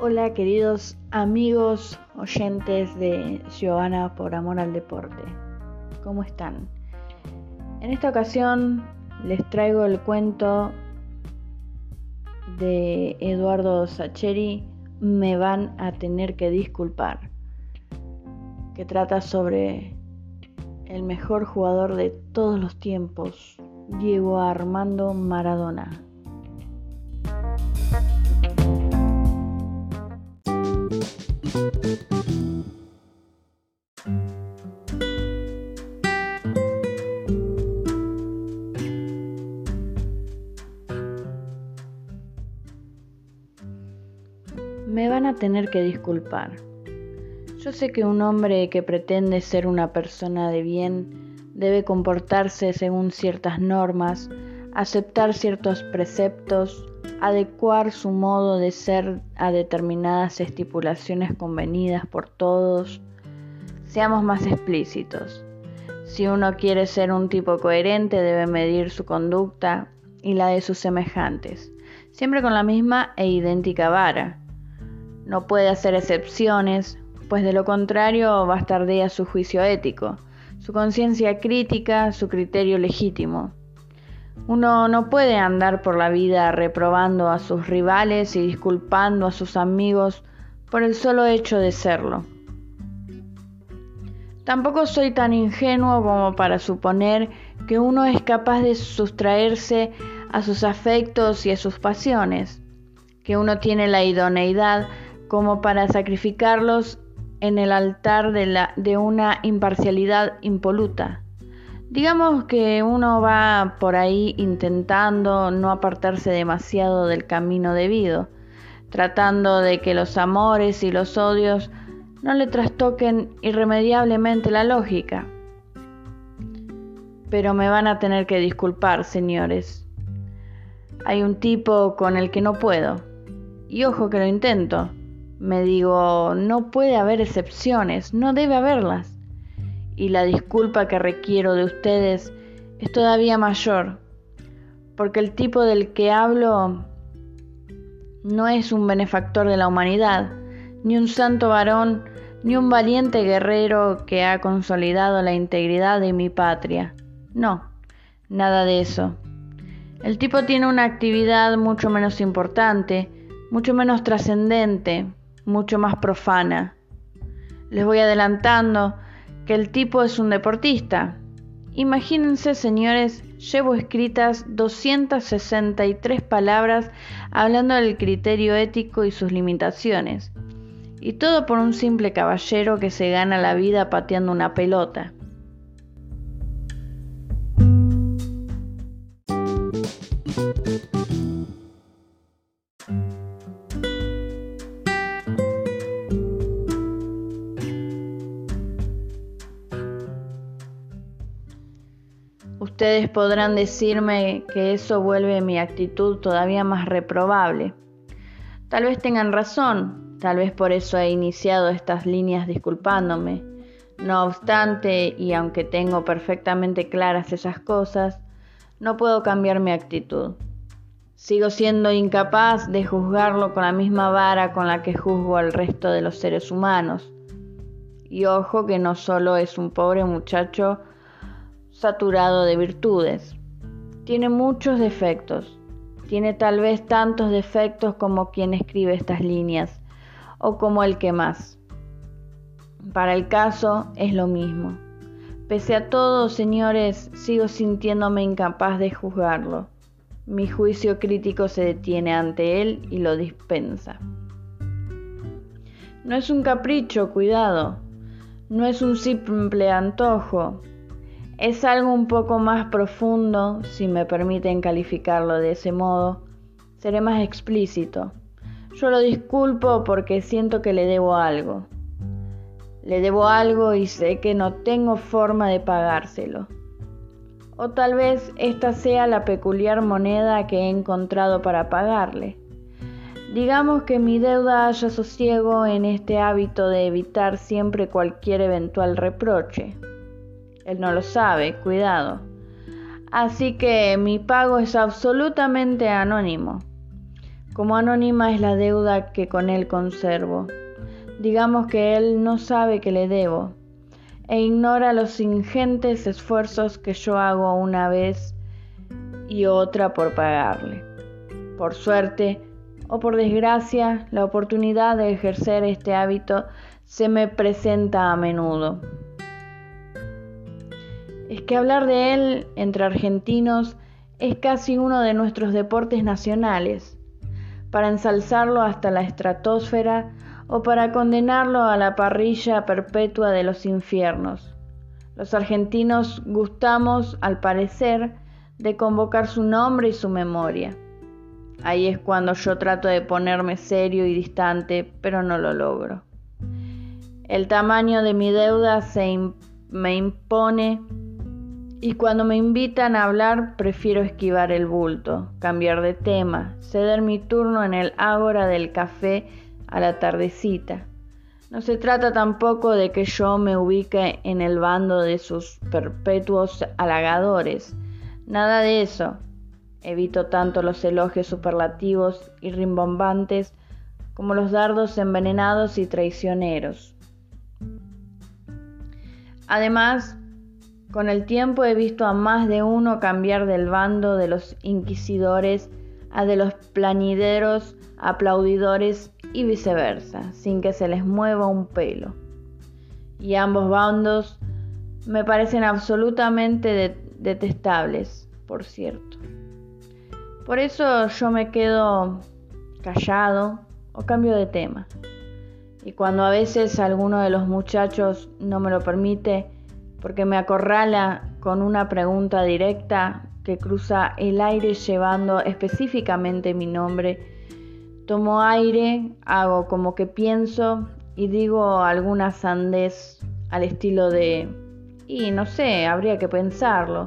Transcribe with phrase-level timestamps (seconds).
[0.00, 5.24] Hola queridos amigos oyentes de Giovanna por Amor al Deporte.
[6.04, 6.68] ¿Cómo están?
[7.80, 8.86] En esta ocasión
[9.24, 10.70] les traigo el cuento
[12.60, 14.62] de Eduardo Sacheri,
[15.00, 17.32] Me van a tener que disculpar,
[18.76, 19.96] que trata sobre
[20.86, 23.56] el mejor jugador de todos los tiempos,
[23.98, 26.07] Diego Armando Maradona.
[44.86, 46.52] Me van a tener que disculpar.
[47.58, 53.10] Yo sé que un hombre que pretende ser una persona de bien debe comportarse según
[53.10, 54.30] ciertas normas,
[54.74, 56.86] aceptar ciertos preceptos,
[57.20, 63.00] adecuar su modo de ser a determinadas estipulaciones convenidas por todos.
[63.84, 65.44] Seamos más explícitos.
[66.04, 69.88] Si uno quiere ser un tipo coherente, debe medir su conducta
[70.22, 71.72] y la de sus semejantes,
[72.12, 74.40] siempre con la misma e idéntica vara.
[75.26, 80.16] No puede hacer excepciones, pues de lo contrario bastardea su juicio ético,
[80.58, 83.52] su conciencia crítica, su criterio legítimo.
[84.46, 89.56] Uno no puede andar por la vida reprobando a sus rivales y disculpando a sus
[89.56, 90.22] amigos
[90.70, 92.24] por el solo hecho de serlo.
[94.44, 97.28] Tampoco soy tan ingenuo como para suponer
[97.66, 99.92] que uno es capaz de sustraerse
[100.32, 102.62] a sus afectos y a sus pasiones,
[103.24, 104.88] que uno tiene la idoneidad
[105.28, 106.98] como para sacrificarlos
[107.40, 111.22] en el altar de, de una imparcialidad impoluta.
[111.90, 118.28] Digamos que uno va por ahí intentando no apartarse demasiado del camino debido,
[118.90, 121.70] tratando de que los amores y los odios
[122.20, 125.24] no le trastoquen irremediablemente la lógica.
[127.30, 129.86] Pero me van a tener que disculpar, señores.
[131.06, 133.00] Hay un tipo con el que no puedo.
[133.66, 134.90] Y ojo que lo intento.
[135.38, 139.17] Me digo, no puede haber excepciones, no debe haberlas
[139.98, 142.32] y la disculpa que requiero de ustedes
[142.78, 143.98] es todavía mayor,
[144.96, 146.84] porque el tipo del que hablo
[148.22, 150.30] no es un benefactor de la humanidad,
[150.84, 152.04] ni un santo varón,
[152.44, 156.94] ni un valiente guerrero que ha consolidado la integridad de mi patria.
[157.34, 157.64] No,
[158.28, 159.16] nada de eso.
[160.04, 163.10] El tipo tiene una actividad mucho menos importante,
[163.50, 165.06] mucho menos trascendente,
[165.44, 166.76] mucho más profana.
[167.70, 168.94] Les voy adelantando
[169.48, 171.16] que el tipo es un deportista.
[171.72, 176.90] Imagínense, señores, llevo escritas 263 palabras
[177.30, 180.32] hablando del criterio ético y sus limitaciones.
[181.00, 185.14] Y todo por un simple caballero que se gana la vida pateando una pelota.
[202.78, 207.74] Ustedes podrán decirme que eso vuelve mi actitud todavía más reprobable.
[208.68, 213.42] Tal vez tengan razón, tal vez por eso he iniciado estas líneas disculpándome.
[213.98, 218.20] No obstante, y aunque tengo perfectamente claras esas cosas,
[218.78, 220.34] no puedo cambiar mi actitud.
[221.16, 225.90] Sigo siendo incapaz de juzgarlo con la misma vara con la que juzgo al resto
[225.90, 227.10] de los seres humanos.
[228.08, 230.78] Y ojo que no solo es un pobre muchacho
[231.78, 233.36] saturado de virtudes.
[234.02, 235.56] Tiene muchos defectos.
[236.08, 239.80] Tiene tal vez tantos defectos como quien escribe estas líneas
[240.38, 241.56] o como el que más.
[242.92, 244.76] Para el caso es lo mismo.
[245.46, 249.68] Pese a todo, señores, sigo sintiéndome incapaz de juzgarlo.
[250.26, 254.00] Mi juicio crítico se detiene ante él y lo dispensa.
[256.04, 257.76] No es un capricho, cuidado.
[258.48, 260.60] No es un simple antojo.
[261.38, 266.22] Es algo un poco más profundo, si me permiten calificarlo de ese modo.
[266.78, 268.10] Seré más explícito.
[268.74, 271.64] Yo lo disculpo porque siento que le debo algo.
[272.82, 276.48] Le debo algo y sé que no tengo forma de pagárselo.
[277.56, 282.36] O tal vez esta sea la peculiar moneda que he encontrado para pagarle.
[283.32, 289.76] Digamos que mi deuda haya sosiego en este hábito de evitar siempre cualquier eventual reproche.
[290.68, 292.20] Él no lo sabe, cuidado.
[293.10, 296.58] Así que mi pago es absolutamente anónimo.
[297.54, 300.46] como anónima es la deuda que con él conservo.
[301.20, 303.54] Digamos que él no sabe que le debo
[304.28, 308.34] e ignora los ingentes esfuerzos que yo hago una vez
[309.26, 310.84] y otra por pagarle.
[311.56, 312.42] Por suerte
[312.88, 316.44] o por desgracia, la oportunidad de ejercer este hábito
[316.84, 318.82] se me presenta a menudo.
[321.28, 323.76] Es que hablar de él entre argentinos
[324.18, 326.98] es casi uno de nuestros deportes nacionales.
[327.70, 330.10] Para ensalzarlo hasta la estratosfera
[330.46, 334.54] o para condenarlo a la parrilla perpetua de los infiernos.
[335.16, 338.14] Los argentinos gustamos, al parecer,
[338.58, 340.74] de convocar su nombre y su memoria.
[341.62, 346.02] Ahí es cuando yo trato de ponerme serio y distante, pero no lo logro.
[347.24, 349.18] El tamaño de mi deuda se
[349.70, 350.80] me impone
[351.80, 357.18] y cuando me invitan a hablar prefiero esquivar el bulto, cambiar de tema, ceder mi
[357.20, 359.28] turno en el ágora del café
[359.68, 360.86] a la tardecita.
[361.50, 366.64] No se trata tampoco de que yo me ubique en el bando de sus perpetuos
[366.76, 367.74] halagadores.
[368.26, 369.16] Nada de eso.
[369.80, 373.54] Evito tanto los elogios superlativos y rimbombantes
[374.14, 376.94] como los dardos envenenados y traicioneros.
[379.46, 380.18] Además,
[380.92, 385.70] con el tiempo he visto a más de uno cambiar del bando de los inquisidores
[386.10, 392.14] a de los plañideros aplaudidores y viceversa, sin que se les mueva un pelo.
[393.18, 394.38] Y ambos bandos
[395.06, 399.18] me parecen absolutamente detestables, por cierto.
[400.46, 402.20] Por eso yo me quedo
[402.82, 403.60] callado
[403.92, 404.86] o cambio de tema.
[405.84, 409.50] Y cuando a veces alguno de los muchachos no me lo permite,
[410.00, 417.38] porque me acorrala con una pregunta directa que cruza el aire llevando específicamente mi nombre,
[418.08, 424.48] Tomo aire, hago como que pienso y digo alguna sandez al estilo de,
[425.06, 427.04] y no sé, habría que pensarlo.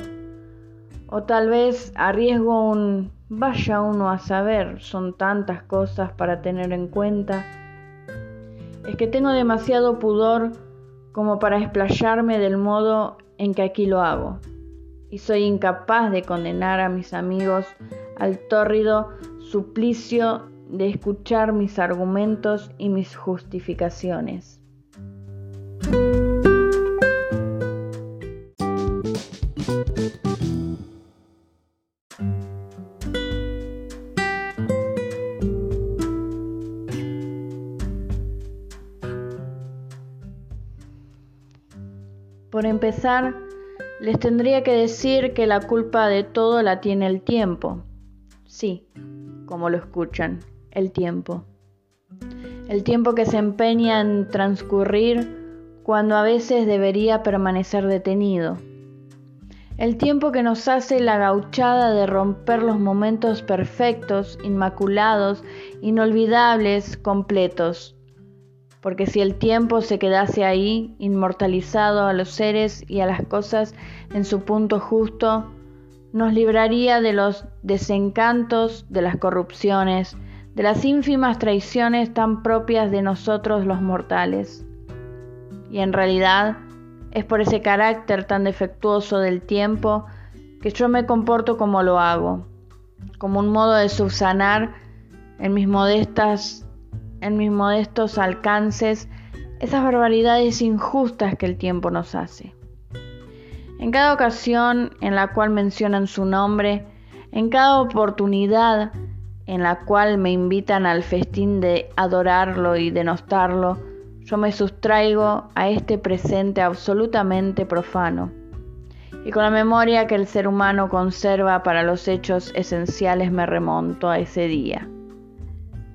[1.08, 6.88] O tal vez arriesgo un, vaya uno a saber, son tantas cosas para tener en
[6.88, 7.46] cuenta.
[8.88, 10.52] Es que tengo demasiado pudor
[11.12, 14.40] como para explayarme del modo en que aquí lo hago.
[15.10, 17.66] Y soy incapaz de condenar a mis amigos
[18.18, 19.10] al tórrido
[19.40, 24.61] suplicio de escuchar mis argumentos y mis justificaciones.
[42.62, 43.34] Por empezar,
[44.02, 47.81] les tendría que decir que la culpa de todo la tiene el tiempo.
[48.46, 48.86] Sí,
[49.48, 51.44] como lo escuchan, el tiempo.
[52.69, 58.58] El tiempo que se empeña en transcurrir cuando a veces debería permanecer detenido.
[59.80, 65.44] El tiempo que nos hace la gauchada de romper los momentos perfectos, inmaculados,
[65.81, 67.96] inolvidables, completos.
[68.81, 73.75] Porque si el tiempo se quedase ahí, inmortalizado a los seres y a las cosas
[74.13, 75.45] en su punto justo,
[76.13, 80.18] nos libraría de los desencantos, de las corrupciones,
[80.56, 84.66] de las ínfimas traiciones tan propias de nosotros los mortales.
[85.69, 86.57] Y en realidad
[87.11, 90.06] es por ese carácter tan defectuoso del tiempo
[90.61, 92.47] que yo me comporto como lo hago,
[93.19, 94.73] como un modo de subsanar
[95.40, 96.66] en mis modestas
[97.21, 99.07] en mis modestos alcances
[99.59, 102.54] esas barbaridades injustas que el tiempo nos hace.
[103.80, 106.85] En cada ocasión en la cual mencionan su nombre,
[107.31, 108.92] en cada oportunidad
[109.47, 113.80] en la cual me invitan al festín de adorarlo y denostarlo,
[114.21, 118.31] yo me sustraigo a este presente absolutamente profano.
[119.25, 124.09] Y con la memoria que el ser humano conserva para los hechos esenciales me remonto
[124.09, 124.87] a ese día,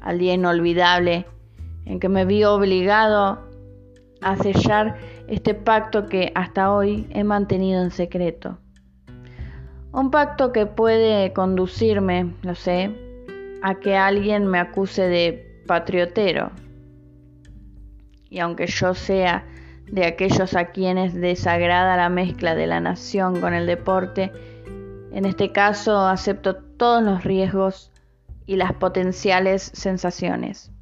[0.07, 1.27] al día inolvidable
[1.85, 3.41] en que me vi obligado
[4.23, 4.97] a sellar
[5.27, 8.59] este pacto que hasta hoy he mantenido en secreto.
[9.93, 12.93] Un pacto que puede conducirme, lo sé,
[13.63, 16.53] a que alguien me acuse de patriotero.
[18.31, 19.45] Y aunque yo sea
[19.91, 24.31] de aquellos a quienes desagrada la mezcla de la nación con el deporte,
[25.11, 27.91] en este caso acepto todos los riesgos
[28.47, 30.73] y las potenciales sensaciones.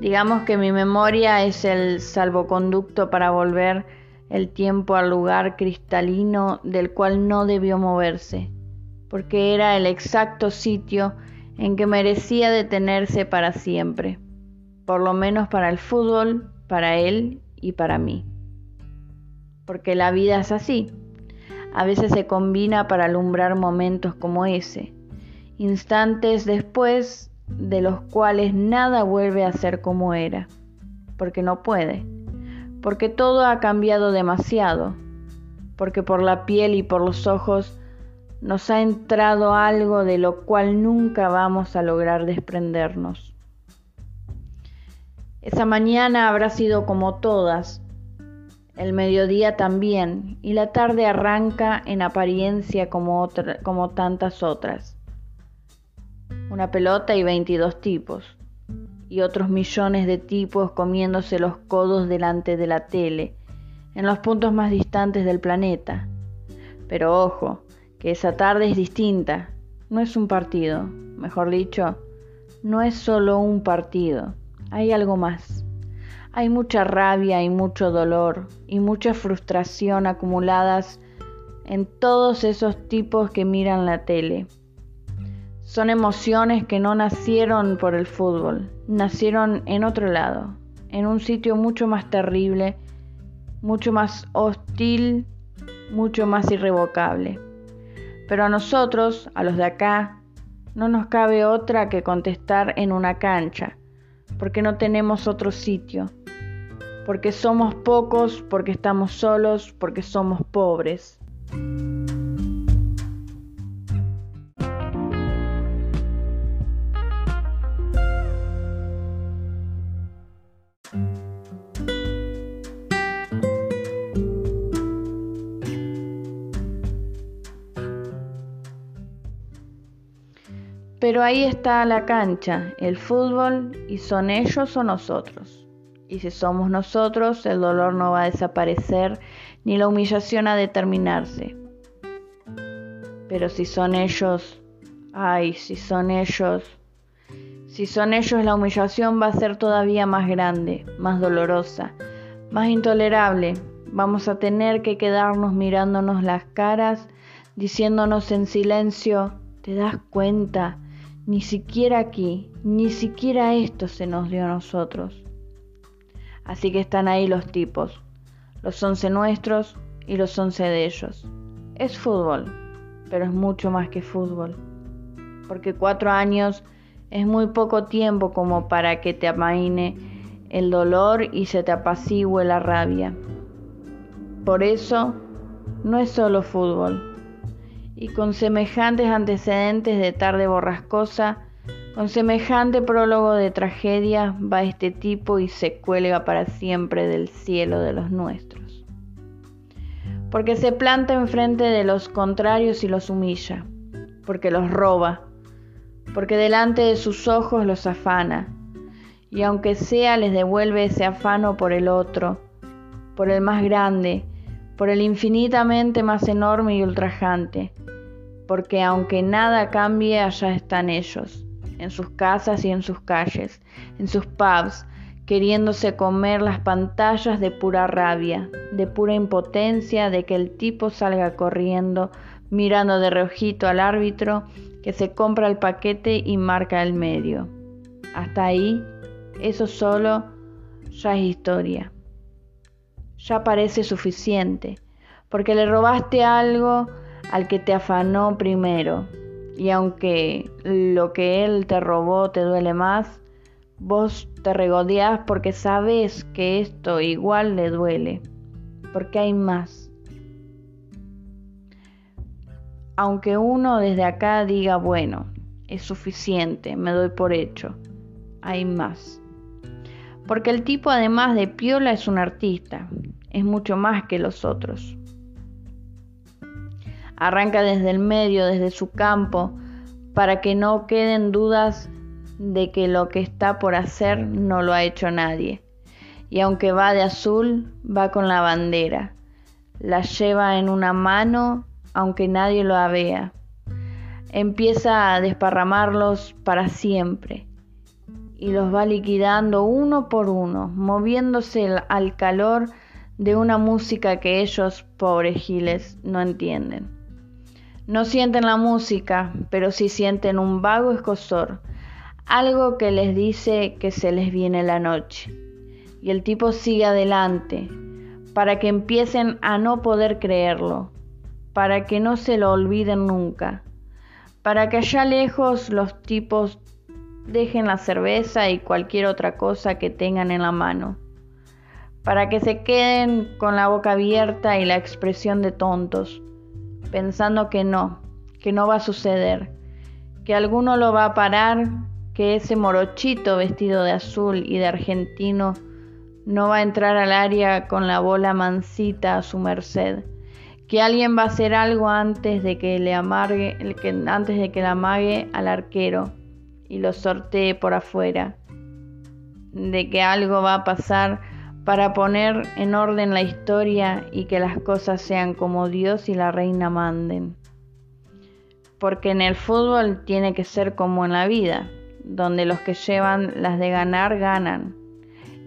[0.00, 3.84] Digamos que mi memoria es el salvoconducto para volver
[4.30, 8.50] el tiempo al lugar cristalino del cual no debió moverse,
[9.08, 11.14] porque era el exacto sitio
[11.56, 14.18] en que merecía detenerse para siempre,
[14.84, 18.24] por lo menos para el fútbol, para él y para mí.
[19.64, 20.92] Porque la vida es así.
[21.74, 24.94] A veces se combina para alumbrar momentos como ese,
[25.58, 30.48] instantes después de los cuales nada vuelve a ser como era,
[31.16, 32.04] porque no puede,
[32.80, 34.94] porque todo ha cambiado demasiado,
[35.76, 37.76] porque por la piel y por los ojos
[38.40, 43.34] nos ha entrado algo de lo cual nunca vamos a lograr desprendernos.
[45.42, 47.82] Esa mañana habrá sido como todas,
[48.76, 53.28] el mediodía también, y la tarde arranca en apariencia como,
[53.64, 54.97] como tantas otras.
[56.58, 58.36] Una pelota y 22 tipos,
[59.08, 63.36] y otros millones de tipos comiéndose los codos delante de la tele,
[63.94, 66.08] en los puntos más distantes del planeta.
[66.88, 67.62] Pero ojo,
[68.00, 69.50] que esa tarde es distinta.
[69.88, 71.96] No es un partido, mejor dicho,
[72.64, 74.34] no es solo un partido,
[74.72, 75.64] hay algo más.
[76.32, 80.98] Hay mucha rabia y mucho dolor y mucha frustración acumuladas
[81.66, 84.48] en todos esos tipos que miran la tele.
[85.68, 90.54] Son emociones que no nacieron por el fútbol, nacieron en otro lado,
[90.88, 92.78] en un sitio mucho más terrible,
[93.60, 95.26] mucho más hostil,
[95.92, 97.38] mucho más irrevocable.
[98.28, 100.22] Pero a nosotros, a los de acá,
[100.74, 103.76] no nos cabe otra que contestar en una cancha,
[104.38, 106.06] porque no tenemos otro sitio,
[107.04, 111.20] porque somos pocos, porque estamos solos, porque somos pobres.
[131.08, 135.66] Pero ahí está la cancha, el fútbol, y son ellos o nosotros.
[136.06, 139.18] Y si somos nosotros, el dolor no va a desaparecer
[139.64, 141.56] ni la humillación a determinarse.
[143.26, 144.60] Pero si son ellos,
[145.14, 146.62] ay, si son ellos,
[147.68, 151.94] si son ellos, la humillación va a ser todavía más grande, más dolorosa,
[152.50, 153.54] más intolerable.
[153.86, 157.08] Vamos a tener que quedarnos mirándonos las caras,
[157.56, 160.76] diciéndonos en silencio, ¿te das cuenta?
[161.28, 165.22] Ni siquiera aquí, ni siquiera esto se nos dio a nosotros.
[166.46, 168.00] Así que están ahí los tipos,
[168.62, 171.26] los once nuestros y los once de ellos.
[171.74, 172.46] Es fútbol,
[173.10, 174.56] pero es mucho más que fútbol.
[175.46, 176.64] Porque cuatro años
[177.10, 179.98] es muy poco tiempo como para que te amaine
[180.48, 183.14] el dolor y se te apacigüe la rabia.
[184.46, 185.12] Por eso,
[185.84, 187.07] no es solo fútbol,
[188.00, 191.38] y con semejantes antecedentes de tarde borrascosa,
[191.96, 197.80] con semejante prólogo de tragedia, va este tipo y se cuelga para siempre del cielo
[197.80, 198.86] de los nuestros.
[200.30, 203.66] Porque se planta enfrente de los contrarios y los humilla,
[204.24, 205.22] porque los roba,
[206.14, 208.54] porque delante de sus ojos los afana,
[209.28, 212.40] y aunque sea les devuelve ese afano por el otro,
[213.16, 214.24] por el más grande,
[214.78, 217.72] por el infinitamente más enorme y ultrajante,
[218.46, 221.44] porque aunque nada cambie, allá están ellos,
[221.78, 223.60] en sus casas y en sus calles,
[223.98, 224.86] en sus pubs,
[225.26, 231.34] queriéndose comer las pantallas de pura rabia, de pura impotencia de que el tipo salga
[231.34, 232.12] corriendo,
[232.48, 234.44] mirando de reojito al árbitro
[234.84, 237.48] que se compra el paquete y marca el medio.
[238.14, 238.82] Hasta ahí,
[239.40, 240.24] eso solo
[240.90, 241.92] ya es historia.
[243.18, 244.78] Ya parece suficiente,
[245.28, 246.86] porque le robaste algo
[247.32, 249.06] al que te afanó primero.
[249.56, 253.20] Y aunque lo que él te robó te duele más,
[253.80, 258.22] vos te regodeás porque sabes que esto igual le duele,
[258.92, 259.90] porque hay más.
[262.96, 265.26] Aunque uno desde acá diga, bueno,
[265.68, 267.76] es suficiente, me doy por hecho,
[268.42, 269.20] hay más.
[270.28, 272.86] Porque el tipo además de piola es un artista,
[273.30, 274.94] es mucho más que los otros.
[277.16, 279.58] Arranca desde el medio, desde su campo,
[280.12, 281.88] para que no queden dudas
[282.38, 285.62] de que lo que está por hacer no lo ha hecho nadie.
[286.28, 289.14] Y aunque va de azul, va con la bandera.
[289.80, 293.32] La lleva en una mano, aunque nadie lo vea.
[294.30, 297.47] Empieza a desparramarlos para siempre
[298.38, 302.70] y los va liquidando uno por uno, moviéndose al calor
[303.18, 306.88] de una música que ellos, pobres giles, no entienden.
[307.88, 311.60] No sienten la música, pero sí sienten un vago escosor,
[312.26, 315.34] algo que les dice que se les viene la noche.
[316.00, 317.68] Y el tipo sigue adelante,
[318.34, 320.92] para que empiecen a no poder creerlo,
[321.52, 323.64] para que no se lo olviden nunca,
[324.42, 326.60] para que allá lejos los tipos
[327.28, 330.96] dejen la cerveza y cualquier otra cosa que tengan en la mano,
[332.02, 336.22] para que se queden con la boca abierta y la expresión de tontos
[336.90, 338.00] pensando que no,
[338.40, 339.50] que no va a suceder,
[340.24, 341.68] que alguno lo va a parar,
[342.14, 345.54] que ese morochito vestido de azul y de argentino
[346.26, 350.04] no va a entrar al área con la bola mansita a su merced,
[350.66, 353.56] que alguien va a hacer algo antes de que le amargue,
[354.06, 356.17] antes de que le amague al arquero
[356.68, 358.36] y lo sortee por afuera,
[359.52, 361.20] de que algo va a pasar
[361.64, 366.30] para poner en orden la historia y que las cosas sean como Dios y la
[366.30, 367.36] reina manden.
[368.78, 371.68] Porque en el fútbol tiene que ser como en la vida,
[372.04, 374.76] donde los que llevan las de ganar ganan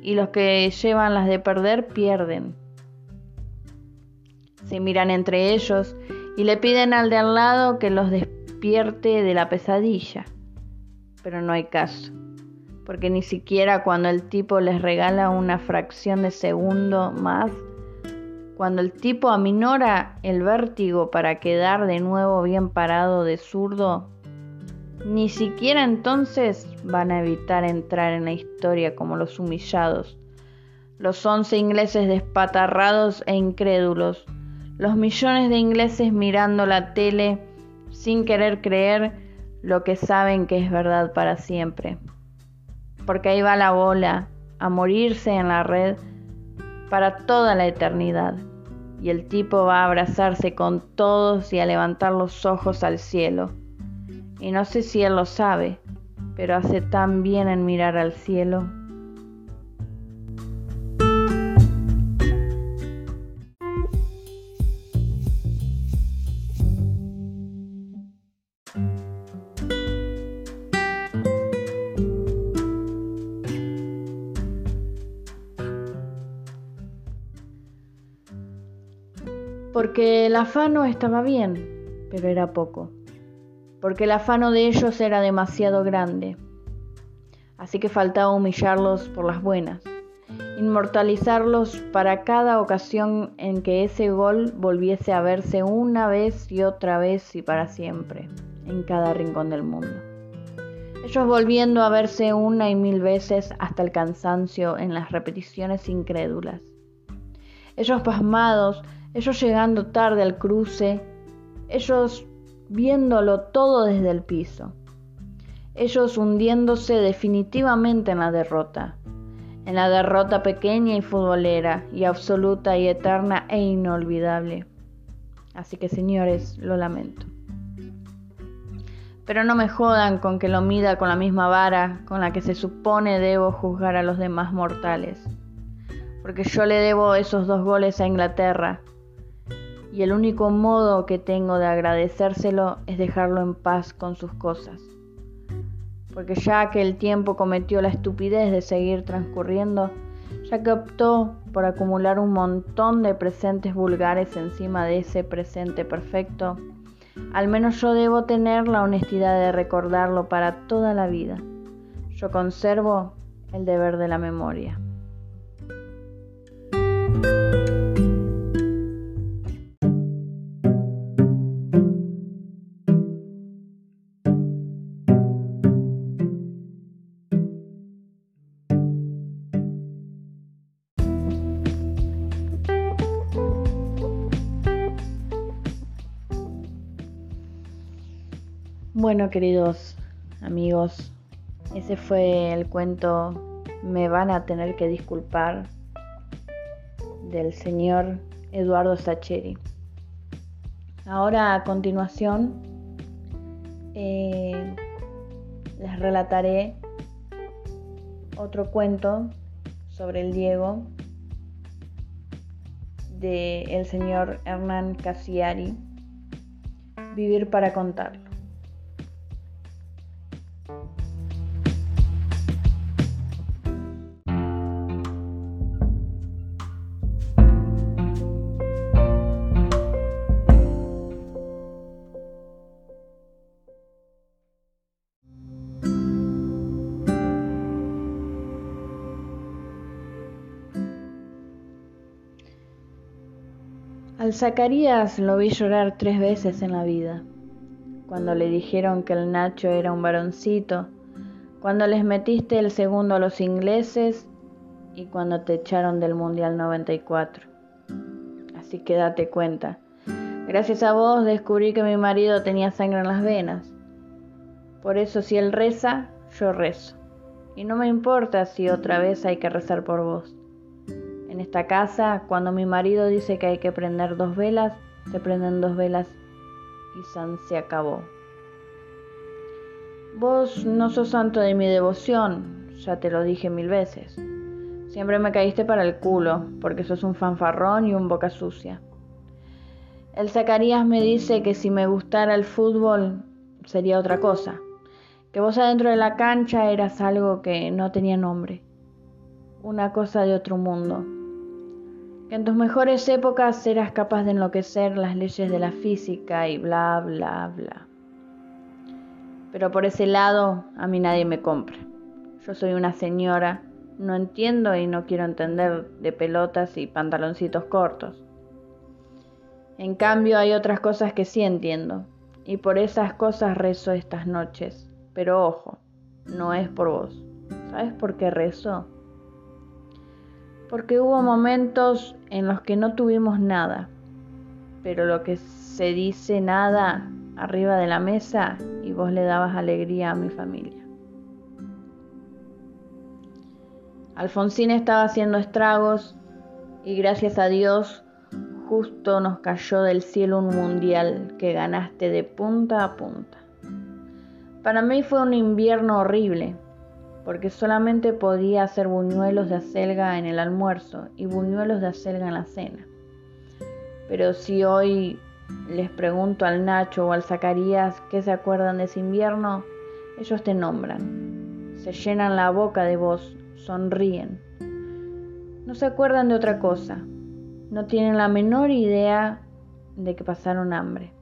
[0.01, 2.55] y los que llevan las de perder pierden.
[4.65, 5.95] Se miran entre ellos
[6.37, 10.25] y le piden al de al lado que los despierte de la pesadilla,
[11.23, 12.11] pero no hay caso.
[12.85, 17.51] Porque ni siquiera cuando el tipo les regala una fracción de segundo más,
[18.57, 24.09] cuando el tipo aminora el vértigo para quedar de nuevo bien parado de zurdo,
[25.05, 30.17] ni siquiera entonces van a evitar entrar en la historia como los humillados,
[30.99, 34.25] los once ingleses despatarrados e incrédulos,
[34.77, 37.39] los millones de ingleses mirando la tele
[37.89, 39.30] sin querer creer
[39.61, 41.97] lo que saben que es verdad para siempre
[43.05, 44.27] porque ahí va la bola
[44.59, 45.97] a morirse en la red
[46.89, 48.35] para toda la eternidad.
[49.01, 53.51] Y el tipo va a abrazarse con todos y a levantar los ojos al cielo.
[54.39, 55.79] Y no sé si él lo sabe,
[56.35, 58.69] pero hace tan bien en mirar al cielo.
[79.73, 82.91] Porque el afano estaba bien, pero era poco,
[83.79, 86.35] porque el afano de ellos era demasiado grande,
[87.57, 89.81] así que faltaba humillarlos por las buenas,
[90.59, 96.97] inmortalizarlos para cada ocasión en que ese gol volviese a verse una vez y otra
[96.97, 98.27] vez y para siempre,
[98.65, 100.11] en cada rincón del mundo.
[101.05, 106.61] Ellos volviendo a verse una y mil veces hasta el cansancio en las repeticiones incrédulas.
[107.75, 111.01] Ellos pasmados ellos llegando tarde al cruce,
[111.67, 112.25] ellos
[112.69, 114.73] viéndolo todo desde el piso,
[115.75, 118.95] ellos hundiéndose definitivamente en la derrota,
[119.65, 124.65] en la derrota pequeña y futbolera y absoluta y eterna e inolvidable.
[125.53, 127.25] Así que señores, lo lamento.
[129.25, 132.41] Pero no me jodan con que lo mida con la misma vara con la que
[132.41, 135.23] se supone debo juzgar a los demás mortales.
[136.21, 138.81] Porque yo le debo esos dos goles a Inglaterra,
[139.91, 144.81] y el único modo que tengo de agradecérselo es dejarlo en paz con sus cosas.
[146.13, 149.91] Porque ya que el tiempo cometió la estupidez de seguir transcurriendo,
[150.49, 156.57] ya que optó por acumular un montón de presentes vulgares encima de ese presente perfecto,
[157.33, 161.37] al menos yo debo tener la honestidad de recordarlo para toda la vida.
[162.11, 163.13] Yo conservo
[163.53, 164.79] el deber de la memoria.
[189.13, 189.97] Bueno, queridos
[190.39, 191.11] amigos,
[191.75, 195.67] ese fue el cuento Me van a tener que disculpar
[197.29, 198.19] del señor
[198.53, 199.57] Eduardo Sacheri.
[201.05, 202.53] Ahora a continuación
[203.95, 204.77] eh,
[205.77, 206.75] les relataré
[208.37, 209.29] otro cuento
[209.89, 210.83] sobre el Diego
[213.19, 215.75] de el señor Hernán Casiari,
[217.13, 218.30] Vivir para contarlo.
[244.33, 247.23] Zacarías lo vi llorar tres veces en la vida.
[248.07, 250.87] Cuando le dijeron que el Nacho era un varoncito,
[251.61, 254.27] cuando les metiste el segundo a los ingleses
[254.95, 257.43] y cuando te echaron del Mundial 94.
[258.57, 259.79] Así que date cuenta.
[260.47, 263.71] Gracias a vos descubrí que mi marido tenía sangre en las venas.
[264.81, 266.97] Por eso si él reza, yo rezo.
[267.55, 270.35] Y no me importa si otra vez hay que rezar por vos.
[271.41, 274.73] En esta casa, cuando mi marido dice que hay que prender dos velas,
[275.11, 276.07] se prenden dos velas
[276.95, 278.03] y San se acabó.
[280.19, 284.21] Vos no sos santo de mi devoción, ya te lo dije mil veces.
[284.89, 288.79] Siempre me caíste para el culo, porque sos un fanfarrón y un boca sucia.
[290.13, 293.23] El Zacarías me dice que si me gustara el fútbol
[293.65, 294.59] sería otra cosa,
[295.31, 298.61] que vos adentro de la cancha eras algo que no tenía nombre,
[299.63, 301.03] una cosa de otro mundo
[302.31, 306.57] que en tus mejores épocas eras capaz de enloquecer las leyes de la física y
[306.57, 307.85] bla, bla, bla.
[309.51, 311.75] Pero por ese lado a mí nadie me compra.
[312.47, 313.63] Yo soy una señora,
[313.97, 318.23] no entiendo y no quiero entender de pelotas y pantaloncitos cortos.
[319.77, 322.05] En cambio hay otras cosas que sí entiendo,
[322.45, 324.89] y por esas cosas rezo estas noches.
[325.13, 325.79] Pero ojo,
[326.27, 327.25] no es por vos.
[327.71, 328.87] ¿Sabes por qué rezo?
[330.71, 333.89] Porque hubo momentos en los que no tuvimos nada,
[334.83, 340.11] pero lo que se dice nada arriba de la mesa y vos le dabas alegría
[340.11, 340.81] a mi familia.
[344.15, 346.15] Alfonsín estaba haciendo estragos
[346.85, 348.05] y gracias a Dios
[348.69, 353.37] justo nos cayó del cielo un mundial que ganaste de punta a punta.
[354.63, 356.55] Para mí fue un invierno horrible,
[357.25, 362.33] porque solamente podía hacer buñuelos de acelga en el almuerzo y buñuelos de acelga en
[362.33, 362.85] la cena.
[364.07, 365.19] Pero si hoy
[365.69, 369.63] les pregunto al Nacho o al Zacarías qué se acuerdan de ese invierno,
[370.19, 374.41] ellos te nombran, se llenan la boca de vos, sonríen.
[375.65, 376.97] No se acuerdan de otra cosa,
[377.69, 379.41] no tienen la menor idea
[379.95, 381.13] de que pasaron hambre.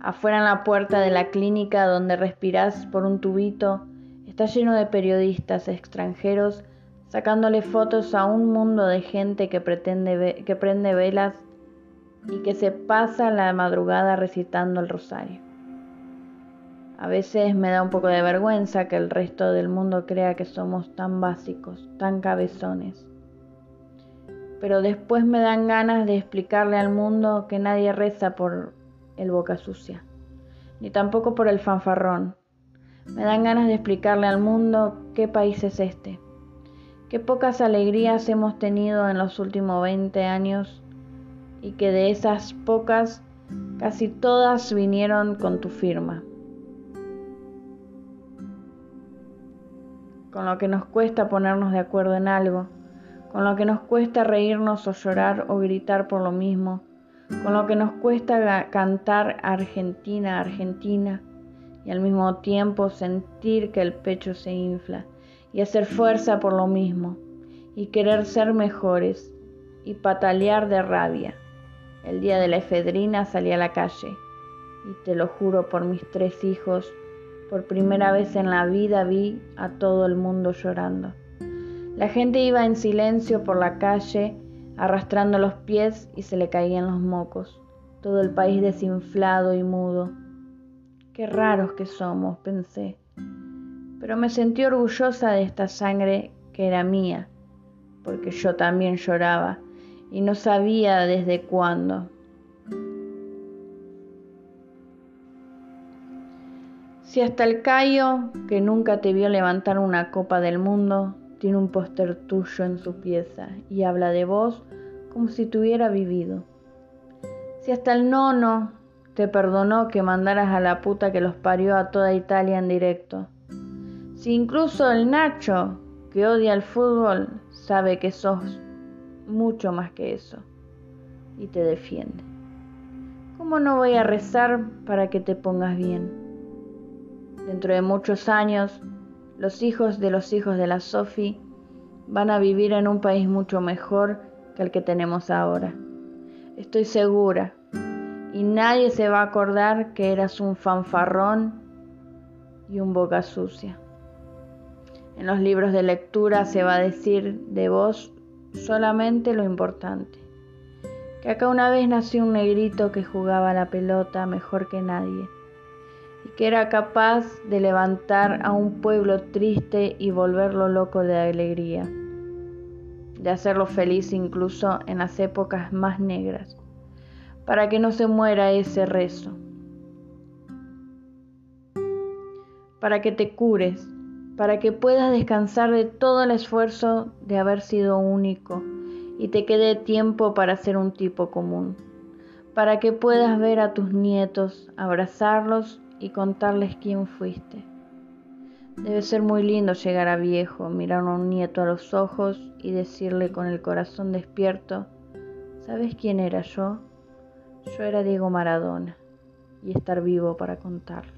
[0.00, 3.86] Afuera en la puerta de la clínica donde respirás por un tubito,
[4.26, 6.64] está lleno de periodistas extranjeros
[7.08, 11.34] sacándole fotos a un mundo de gente que, pretende que prende velas
[12.28, 15.40] y que se pasa la madrugada recitando el rosario.
[16.98, 20.44] A veces me da un poco de vergüenza que el resto del mundo crea que
[20.44, 23.06] somos tan básicos, tan cabezones.
[24.60, 28.72] Pero después me dan ganas de explicarle al mundo que nadie reza por
[29.18, 30.02] el boca sucia,
[30.80, 32.36] ni tampoco por el fanfarrón.
[33.06, 36.20] Me dan ganas de explicarle al mundo qué país es este,
[37.08, 40.82] qué pocas alegrías hemos tenido en los últimos 20 años
[41.62, 43.22] y que de esas pocas
[43.78, 46.22] casi todas vinieron con tu firma.
[50.30, 52.68] Con lo que nos cuesta ponernos de acuerdo en algo,
[53.32, 56.82] con lo que nos cuesta reírnos o llorar o gritar por lo mismo,
[57.42, 61.22] con lo que nos cuesta cantar Argentina, Argentina,
[61.84, 65.04] y al mismo tiempo sentir que el pecho se infla,
[65.52, 67.16] y hacer fuerza por lo mismo,
[67.74, 69.32] y querer ser mejores,
[69.84, 71.34] y patalear de rabia.
[72.04, 74.08] El día de la efedrina salí a la calle,
[74.88, 76.92] y te lo juro por mis tres hijos,
[77.50, 81.12] por primera vez en la vida vi a todo el mundo llorando.
[81.96, 84.36] La gente iba en silencio por la calle,
[84.78, 87.60] arrastrando los pies y se le caían los mocos,
[88.00, 90.12] todo el país desinflado y mudo.
[91.12, 92.96] Qué raros que somos, pensé,
[94.00, 97.28] pero me sentí orgullosa de esta sangre que era mía,
[98.04, 99.58] porque yo también lloraba
[100.12, 102.08] y no sabía desde cuándo.
[107.02, 111.68] Si hasta el Cayo, que nunca te vio levantar una copa del mundo, tiene un
[111.68, 114.62] póster tuyo en su pieza y habla de vos
[115.12, 116.42] como si tuviera vivido.
[117.60, 118.72] Si hasta el nono
[119.14, 123.26] te perdonó que mandaras a la puta que los parió a toda Italia en directo.
[124.14, 125.78] Si incluso el Nacho,
[126.12, 128.60] que odia el fútbol, sabe que sos
[129.26, 130.38] mucho más que eso
[131.38, 132.22] y te defiende.
[133.36, 136.10] ¿Cómo no voy a rezar para que te pongas bien?
[137.46, 138.80] Dentro de muchos años
[139.38, 141.40] los hijos de los hijos de la Sofi
[142.08, 144.18] van a vivir en un país mucho mejor
[144.56, 145.74] que el que tenemos ahora.
[146.56, 147.54] Estoy segura.
[148.32, 151.62] Y nadie se va a acordar que eras un fanfarrón
[152.68, 153.78] y un boca sucia.
[155.16, 158.12] En los libros de lectura se va a decir de vos
[158.54, 160.18] solamente lo importante.
[161.22, 165.28] que acá una vez nació un negrito que jugaba la pelota mejor que nadie
[166.36, 171.90] que era capaz de levantar a un pueblo triste y volverlo loco de alegría,
[173.18, 176.56] de hacerlo feliz incluso en las épocas más negras,
[177.44, 179.32] para que no se muera ese rezo,
[182.80, 183.86] para que te cures,
[184.36, 188.62] para que puedas descansar de todo el esfuerzo de haber sido único
[189.18, 191.76] y te quede tiempo para ser un tipo común,
[192.54, 197.64] para que puedas ver a tus nietos, abrazarlos y contarles quién fuiste.
[198.76, 202.70] Debe ser muy lindo llegar a viejo, mirar a un nieto a los ojos y
[202.70, 204.86] decirle con el corazón despierto,
[205.66, 206.78] ¿sabes quién era yo?
[207.76, 208.96] Yo era Diego Maradona
[209.62, 211.17] y estar vivo para contarlo.